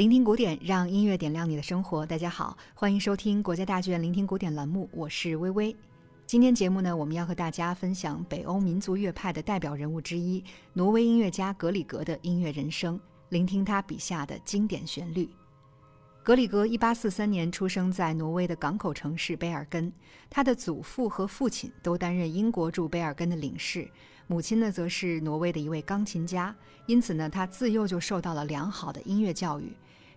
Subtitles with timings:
[0.00, 2.06] 聆听古典，让音乐点亮你的生活。
[2.06, 5.76] 大家好，欢迎收听国家大剧院聆听古典栏目，我是微微。
[6.26, 10.42] 今天节目呢，我们要和大家分享北欧民族乐派的代表人物之一——
[10.72, 15.28] 挪威音乐家格里格的音乐人生，聆听他笔下的经典旋律。
[16.22, 19.92] 格里格1843年出生在挪威的港口城市卑尔根，
[20.30, 23.86] 他的祖父和父亲都担任英国驻卑尔根的领事，
[24.26, 26.56] 母亲呢则是挪威的一位钢琴家，
[26.86, 29.70] 因此呢，他自幼就受到了良好的音乐教育。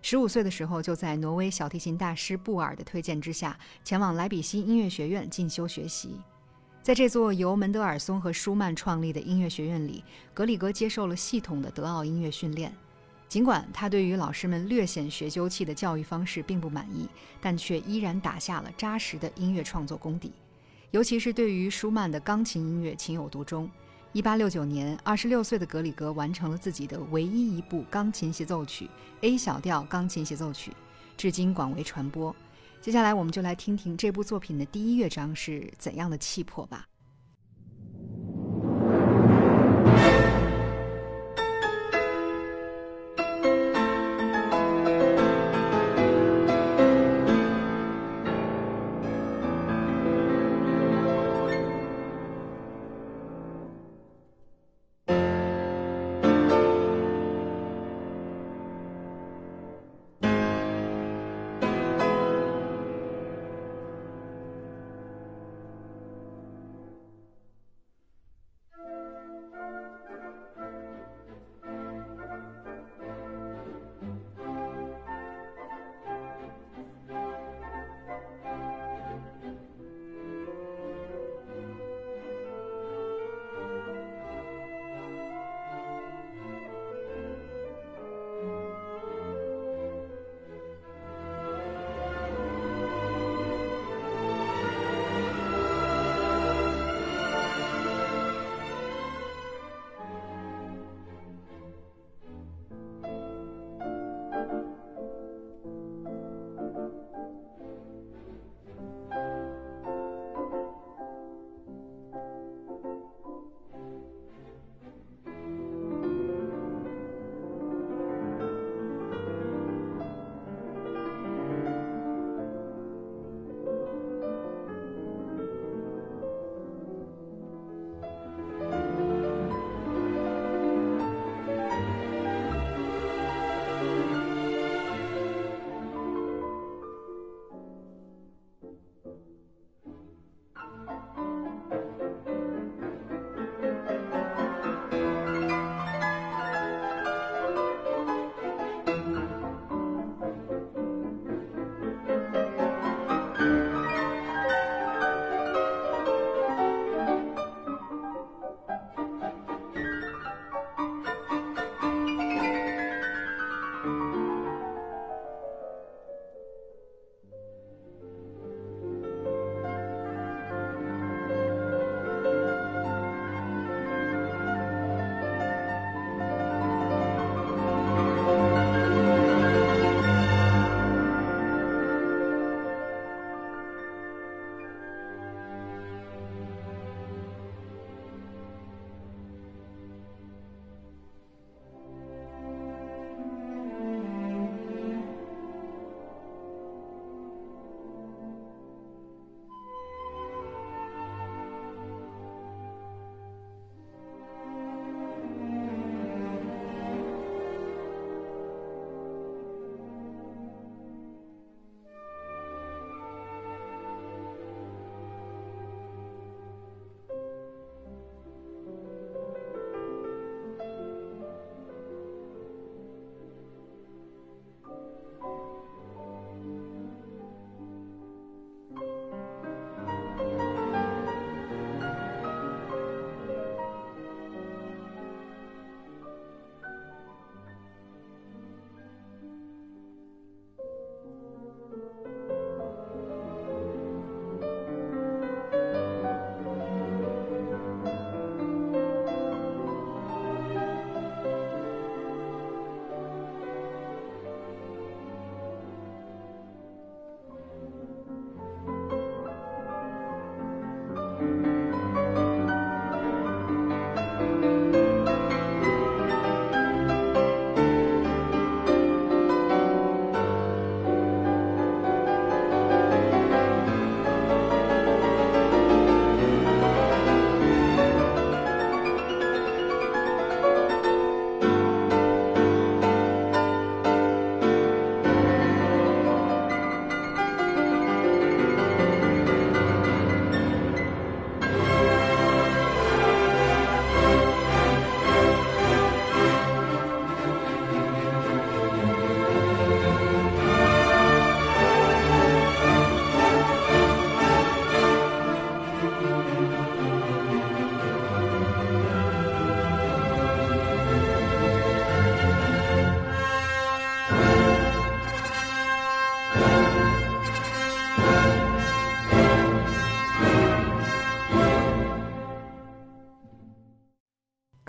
[0.06, 6.20] 十五岁的时候，就在挪威小提琴大师布尔的推荐之下，前往莱比锡音乐学院进修学习。
[6.82, 10.04] 在这座由门德尔松和舒曼创立的音乐学院里，
[10.34, 12.70] 格里格接受了系统的德奥音乐训练。
[13.30, 17.08] 尽管他对于老师们略显学究气的教育方式并不满意，
[17.40, 20.34] 但却依然打下了扎实的音乐创作功底，
[20.90, 23.70] 尤其是对于舒曼的钢琴音乐情有独钟。
[24.14, 28.84] 一八六九年，二十六岁的格里格完成了自己的唯一一部钢琴协奏曲
[29.22, 30.70] 《A 小调钢琴协奏曲》，
[31.16, 32.34] 至今广为传播。
[32.80, 36.86] 接下来，我们就来听听这部作品的第一乐章是怎样的气魄吧。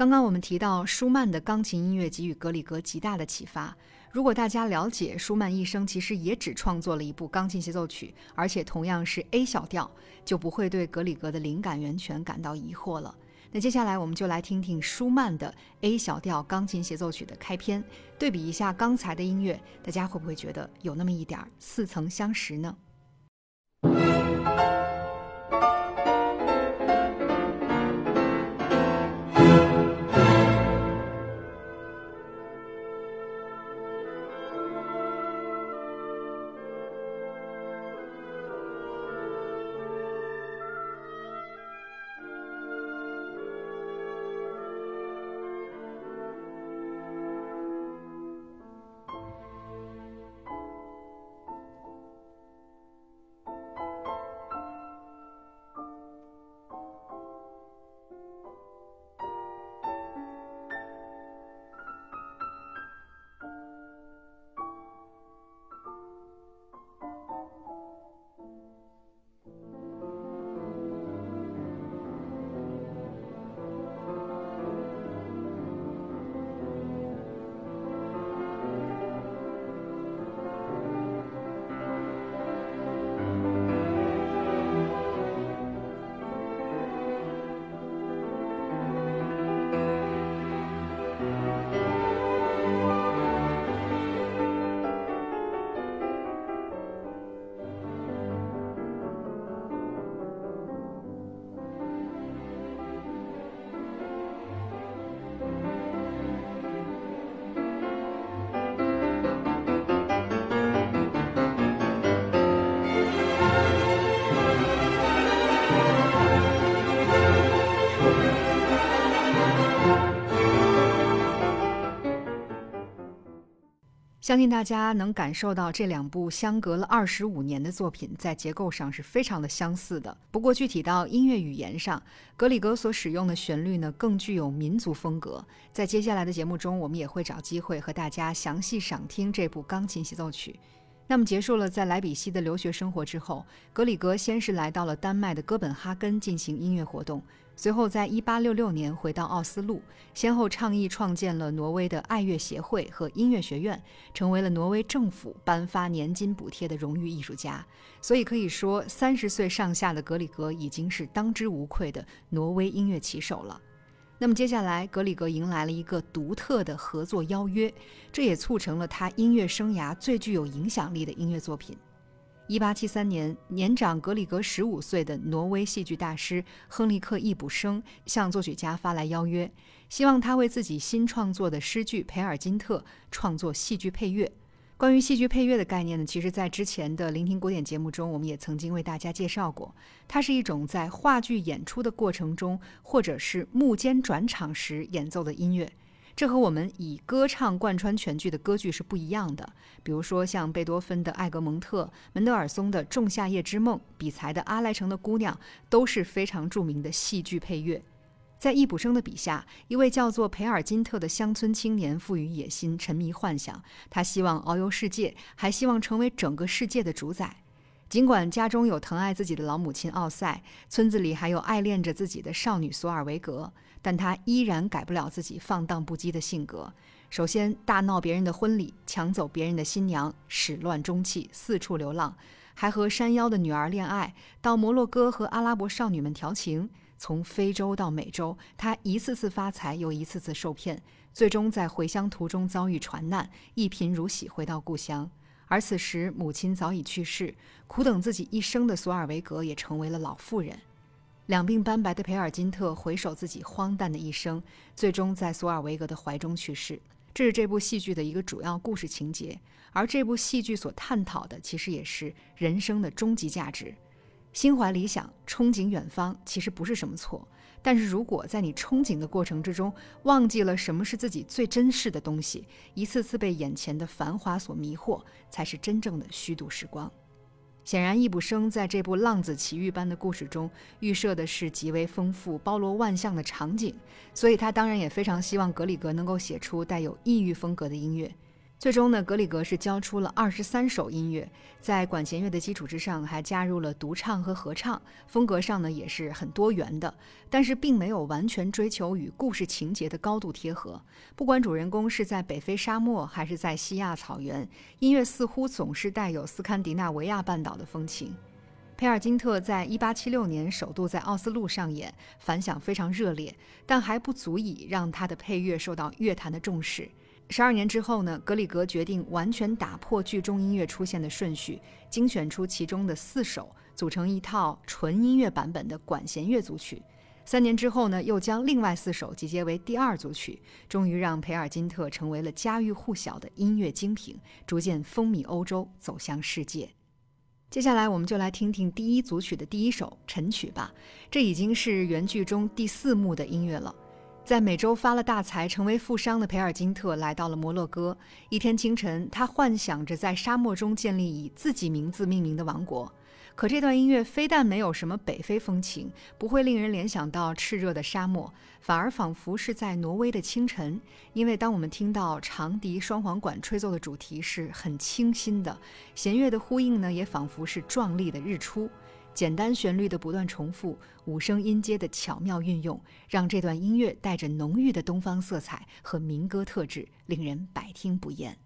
[0.05, 3.75] 刚刚我们提到舒曼的钢琴音乐给予格里格极大的启发。
[4.11, 9.89] 如果大家了解舒曼一生其实也只创作了一部钢琴协奏曲，而且同样是 A 小调，
[10.23, 13.15] 就不会对格里格的灵感源泉感到疑惑了。
[13.51, 17.83] 那接下来我们就来听听舒曼的 A 小调钢琴协奏曲的开篇，
[18.19, 22.77] 对比一下刚才的音乐，大家会不会觉得有那么一点似曾相识呢？
[124.35, 130.17] 相信大家能感受到这两部相隔了二十五年的作品在结构上是非常的相似的。
[130.29, 132.03] 不过具体到音乐语言上，
[132.35, 135.41] 格里格所使用的旋律呢更具有民族风格。
[135.71, 140.59] 在接下来的节目中，我们也会找机会和大家详细赏听这部钢琴协奏曲。
[141.07, 147.23] 那么结束了在莱比锡的留学生活之后，格里格先是来到了丹麦的哥本哈根进行音乐活动。
[147.57, 149.81] 随后，在1866年回到奥斯陆，
[150.13, 153.81] 先后倡议创建了挪威的爱乐协会和音乐学院，
[154.13, 157.65] 成为了挪威政府颁发年金补贴的荣誉艺术家。
[158.01, 163.59] 所以可以说，三十岁上下的格里格已经是当之无愧的挪威音乐旗手了。
[164.17, 167.74] 那么接下来，格里格迎来了一个独特的合作邀约，
[168.12, 171.77] 这也促成了他音乐生涯最具有影响力的音乐作品。
[172.47, 179.51] 一八七三年，年长格里格十五岁的挪威戏剧大师亨利克·易卜生向作曲家发来邀约，
[179.89, 182.77] 希望他为自己新创作的诗剧《培尔金特》
[183.09, 184.31] 创作戏剧配乐。
[184.77, 189.73] 关于戏剧配乐的概念呢，其实在之前的聆听古典节目中，我们也曾经为大家介绍过。
[190.07, 195.67] 它是一种在话剧演出的过程中，或者是幕间转场时演奏的音乐。
[196.15, 199.48] 这和我们以歌唱贯穿全剧的歌剧是不一样的。
[199.84, 205.36] 比如说，像贝多芬的《艾格蒙特》、门德尔松的《仲夏夜之梦》、比才的《阿莱城的姑娘》
[205.69, 207.84] 都是非常著名的戏剧配乐。
[208.38, 213.62] 在易卜生的笔下，一位叫做培尔金特的乡村青年富于野心，沉迷幻想。
[213.89, 217.43] 他希望遨游世界，还希望成为整个世界的主宰。
[217.89, 223.51] 尽管家中有疼爱自己的老母亲奥赛，村子里还有爱恋着自己的少女索尔维格。
[223.82, 226.74] 但他依然改不了自己放荡不羁的性格。
[227.12, 232.18] 首先，大闹别人的婚礼，抢走别人的新娘，始乱终弃，四处流浪，
[232.56, 236.68] 还和山腰的女儿恋爱，到摩洛哥和阿拉伯少女们调情。
[236.98, 240.82] 从非洲到美洲，他一次次发财，又一次次受骗，
[241.13, 245.12] 最终在回乡途中遭遇船难，一贫如洗回到故乡。
[245.47, 247.33] 而此时，母亲早已去世，
[247.67, 250.57] 苦等自己一生的索尔维格也成为了老妇人。
[251.27, 254.41] 两鬓斑白的培尔金特回首自己荒诞的一生，
[254.75, 256.79] 最终在索尔维格的怀中去世。
[257.13, 259.39] 这是这部戏剧的一个主要故事情节，
[259.71, 263.73] 而这部戏剧所探讨的其实也是人生的终极价值。
[264.33, 267.27] 心怀理想，憧憬远方，其实不是什么错。
[267.65, 276.91] 但是如果在你憧憬的过程之中，忘记了什么是自己最珍视的东西，一次次被眼前的繁华所迷惑，才是真正的虚度时光。
[277.63, 280.48] 显然，易卜生在这部浪子奇遇般的故事中
[280.79, 283.74] 预设的是极为丰富、包罗万象的场景，
[284.13, 288.13] 所以他当然也非常希望格里格能够写出带有异域风格的音乐。
[288.57, 296.91] 最终呢，格里格是交出了二十三首音乐，在管弦乐的基础之上，还加入了独唱和合唱，风格上呢也是很多元的，
[297.29, 300.81] 但是并没有完全追求与故事情节的高度贴合。
[301.15, 304.47] 不管主人公是在北非沙漠还是在西亚草原，
[304.79, 308.15] 音乐似乎总是带有斯堪的纳维亚半岛的风情。
[308.77, 313.35] 佩尔金特在一八七六年首度在奥斯陆上演，反响非常热烈，
[313.65, 316.89] 但还不足以让他的配乐受到乐坛的重视。
[317.29, 326.82] 十二年之后呢，格里格决定完全打破剧中音乐出现的顺序，精选出其中的四首，组成一套纯音乐版本的管弦乐组曲。
[327.25, 330.39] 三年之后呢，又将另外四首集结为第二组曲，
[330.70, 334.15] 终于让培尔金特成为了家喻户晓的音乐精品，
[334.46, 336.70] 逐渐风靡欧洲，走向世界。
[337.50, 340.72] 接下来，我们就来听听第一组曲的第一首晨曲吧。
[341.10, 343.74] 这已经是原剧中第四幕的音乐了。
[344.25, 347.96] 在美洲发了大财、成为富商的培尔金特来到了摩洛哥。
[348.29, 352.91] 一天清晨，他幻想着在沙漠中建立以自己名字命名的王国。
[353.36, 360.82] 可这段音乐非但没有什么北非风情，不会令人联想到炽热的沙漠，反而仿佛是在挪威的清晨。
[361.13, 365.55] 因为当我们听到长笛、双簧管吹奏的主题是很清新的，
[365.94, 368.67] 弦乐的呼应呢，也仿佛是壮丽的日出。
[369.15, 378.38] 简单旋律的不断重复，五声音阶的巧妙运用，让这段音乐带着浓郁的东方色彩和民歌特质，令人百听不厌。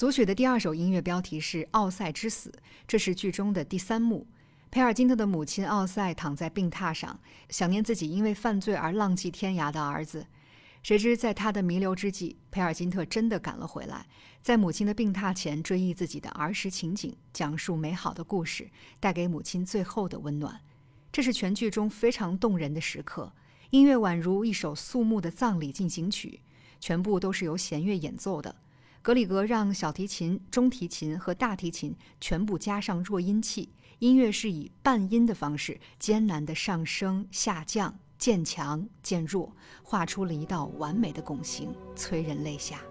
[0.00, 2.48] 组曲的第二首音乐标题是《奥赛之死》，
[2.88, 4.26] 这是剧中的第三幕。
[4.70, 10.26] 佩尔金特的母亲奥赛躺在病榻上，想念自己因为犯罪而浪迹天涯的儿子。
[10.82, 14.06] 谁知在他的弥留之际，佩尔金特真的赶了回来，
[14.40, 20.62] 在母亲的病榻前追忆自己的儿时情景，讲述美好的故事，带给母亲最后的温暖。
[21.12, 23.34] 这是全剧中非常动人的时刻，
[23.68, 26.40] 音乐宛如一首肃穆的葬礼进行曲，
[26.80, 28.56] 全部都是由弦乐演奏的。
[29.02, 37.98] 格里格让小提琴、中提琴和大提琴全部加上弱音器，音乐是以半音的方式艰难的上升、下降。
[38.18, 42.82] 渐强渐弱，画出了一道完美的拱形，催人泪下。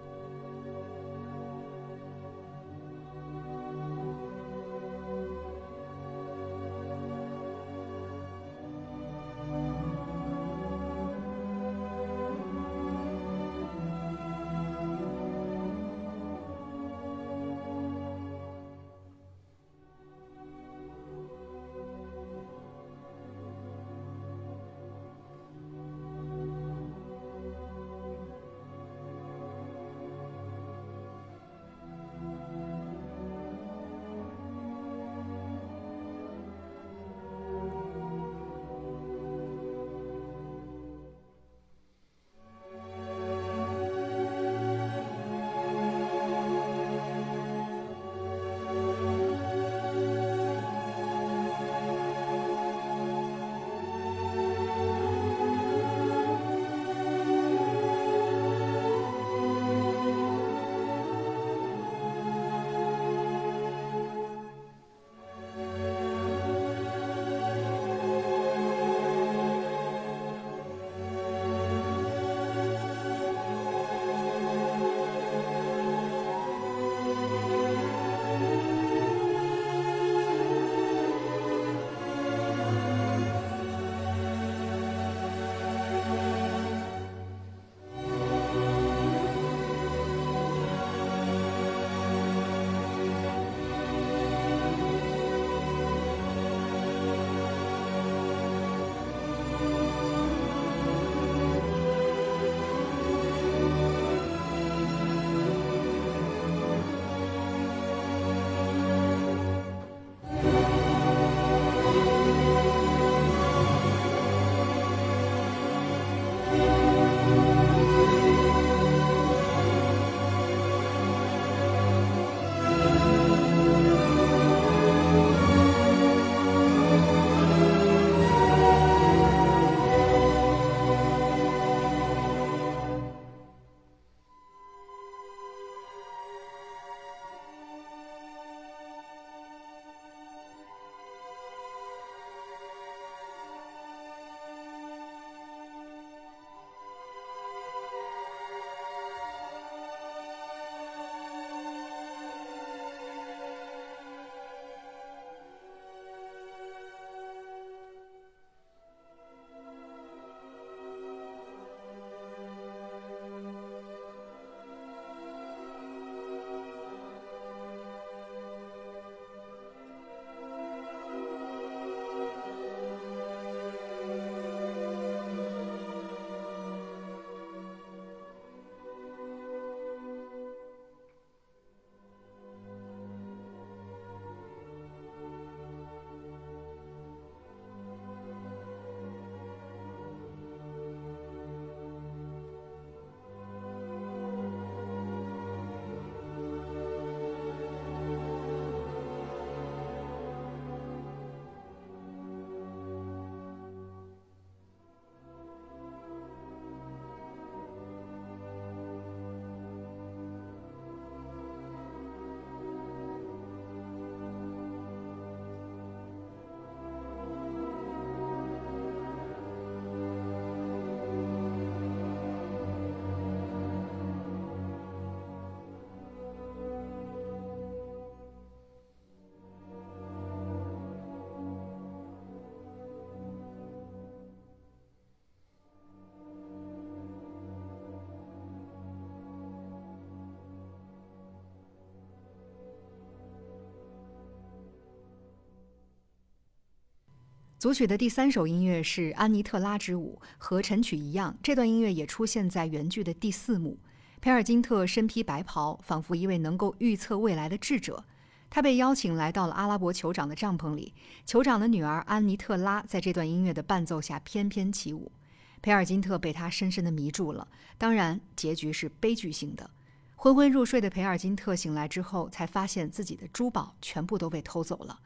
[247.60, 253.78] 组曲的第三首音乐是《安妮特拉之舞》，和晨曲一样，这段音乐也出现在原剧的第四幕。
[254.22, 258.02] 培尔金特身披白袍，仿佛一位能够预测未来的智者。
[258.48, 260.94] 他被邀请来到了阿拉伯酋长的帐篷里，
[261.26, 265.12] 酋长的女儿安妮特拉在这段音乐的伴奏下翩翩起舞。
[265.60, 267.46] 培尔金特被他深深的迷住了。
[267.76, 269.68] 当然，结局是悲剧性的。
[270.16, 274.98] 昏昏入睡的培尔金特醒来之后，才发现自己的珠宝全部都被偷走了。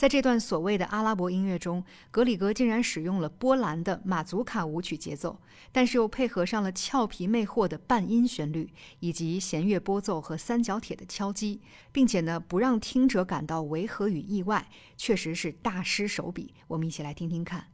[0.00, 5.38] 在这段所谓的阿拉伯音乐中，格里格竟然使用了波兰的马祖卡舞曲节奏，
[5.72, 11.60] 但是又配合上了俏皮魅惑的半音旋律，以及弦乐拨奏和三角铁的敲击，
[11.92, 16.54] 并且呢，不让听者感到违和与意外，确实是大师手笔。
[16.68, 17.66] 我们一起来听听看。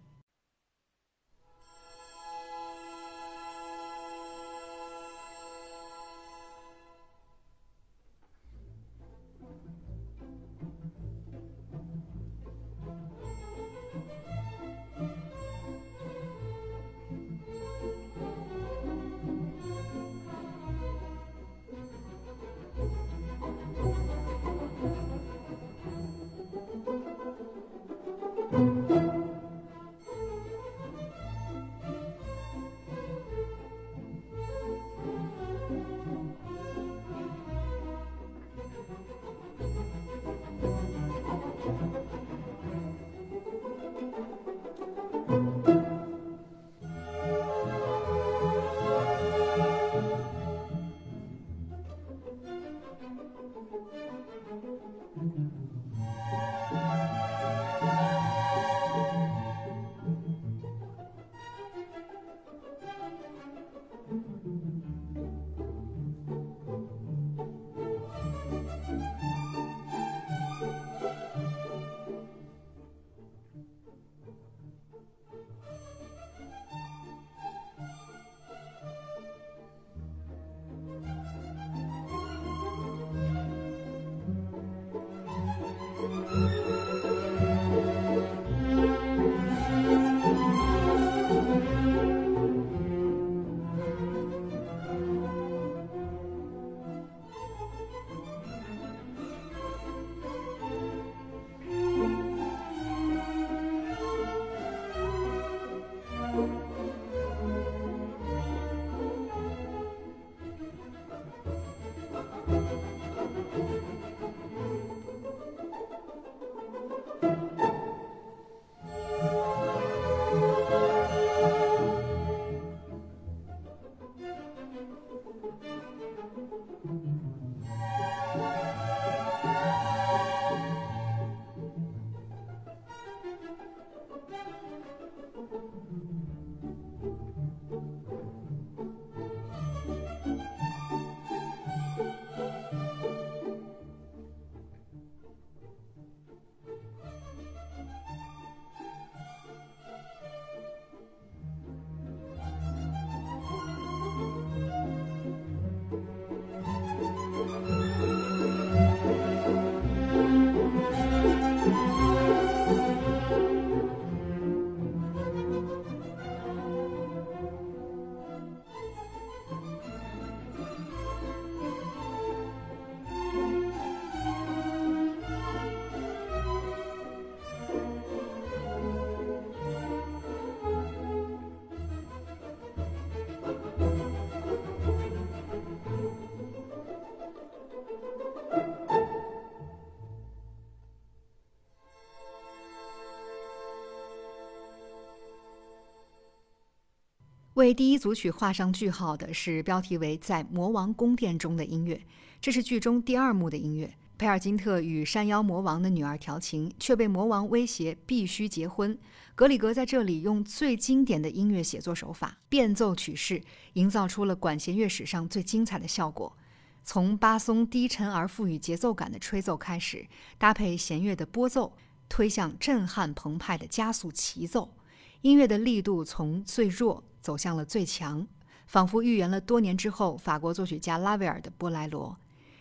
[197.57, 201.95] 为第一组曲画上句号的是标题为《在魔王宫殿中的音乐》，
[202.39, 203.95] 这是剧中第二幕的音乐。
[204.19, 208.99] 佩尔金特与山妖魔王的女儿调情，却被魔王威胁必须结婚。
[209.35, 213.41] 格里格在这里用最经典的音乐写作手法，变奏曲式，
[213.73, 216.37] 营造出了管弦乐史上最精彩的效果。
[216.85, 221.73] 从巴松低沉而富予节奏感的吹奏开始，搭配弦乐的拨奏，
[222.07, 224.75] 推向震撼澎湃的加速齐奏。
[225.23, 227.03] 音乐的力度从最弱。
[227.27, 228.25] 走向了最强，
[228.69, 232.17] 仿佛预言了多年之后法国作曲家拉威尔的波莱罗。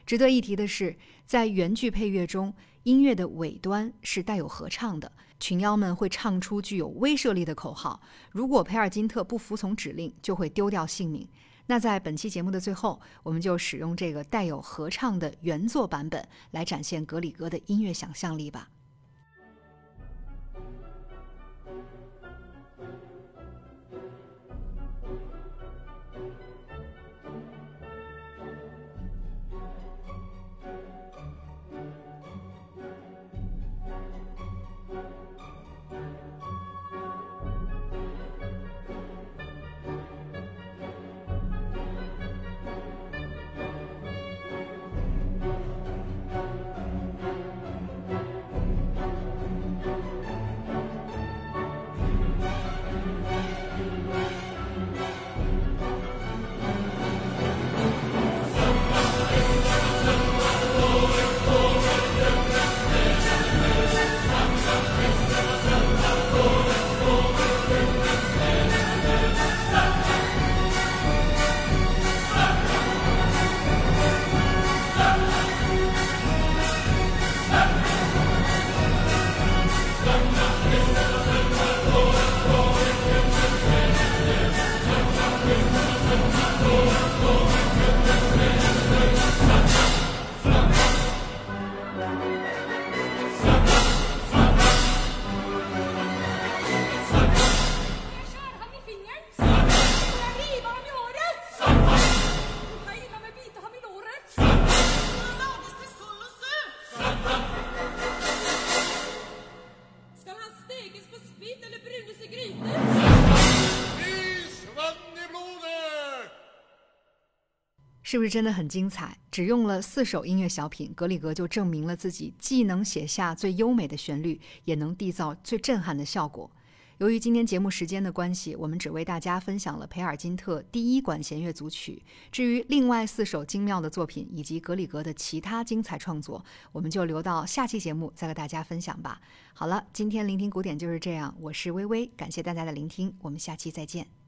[0.07, 2.51] 值得一提的是，在原剧配乐中，
[2.81, 8.01] 音乐的尾端是带有合唱的，群妖们会唱出具有威慑力的口号。
[8.31, 11.27] 如果培尔金特不服从指令，就会丢掉性命。
[11.67, 18.69] 那在本期节目的最后，我们就使用这个带有合唱的原作版本来展现格里格的音乐想象力吧。
[118.07, 119.17] 是不是真的很精彩？
[119.31, 126.51] 只用了四首音乐小品，格里格就证明了自己既能写下最优美的旋律，也能缔造最震撼的效果。
[126.99, 132.03] 由于今天节目时间的关系，我们只为大家分享了培尔金特第一管弦乐组曲。
[132.31, 139.19] 至于另外四首精妙的作品以及格里格的其他精彩创作，我们就留到下期节目再和大家分享吧。
[139.55, 144.24] 好了，今天聆听古典就是这样，我是微微，感谢大家的聆听，我们下期再见。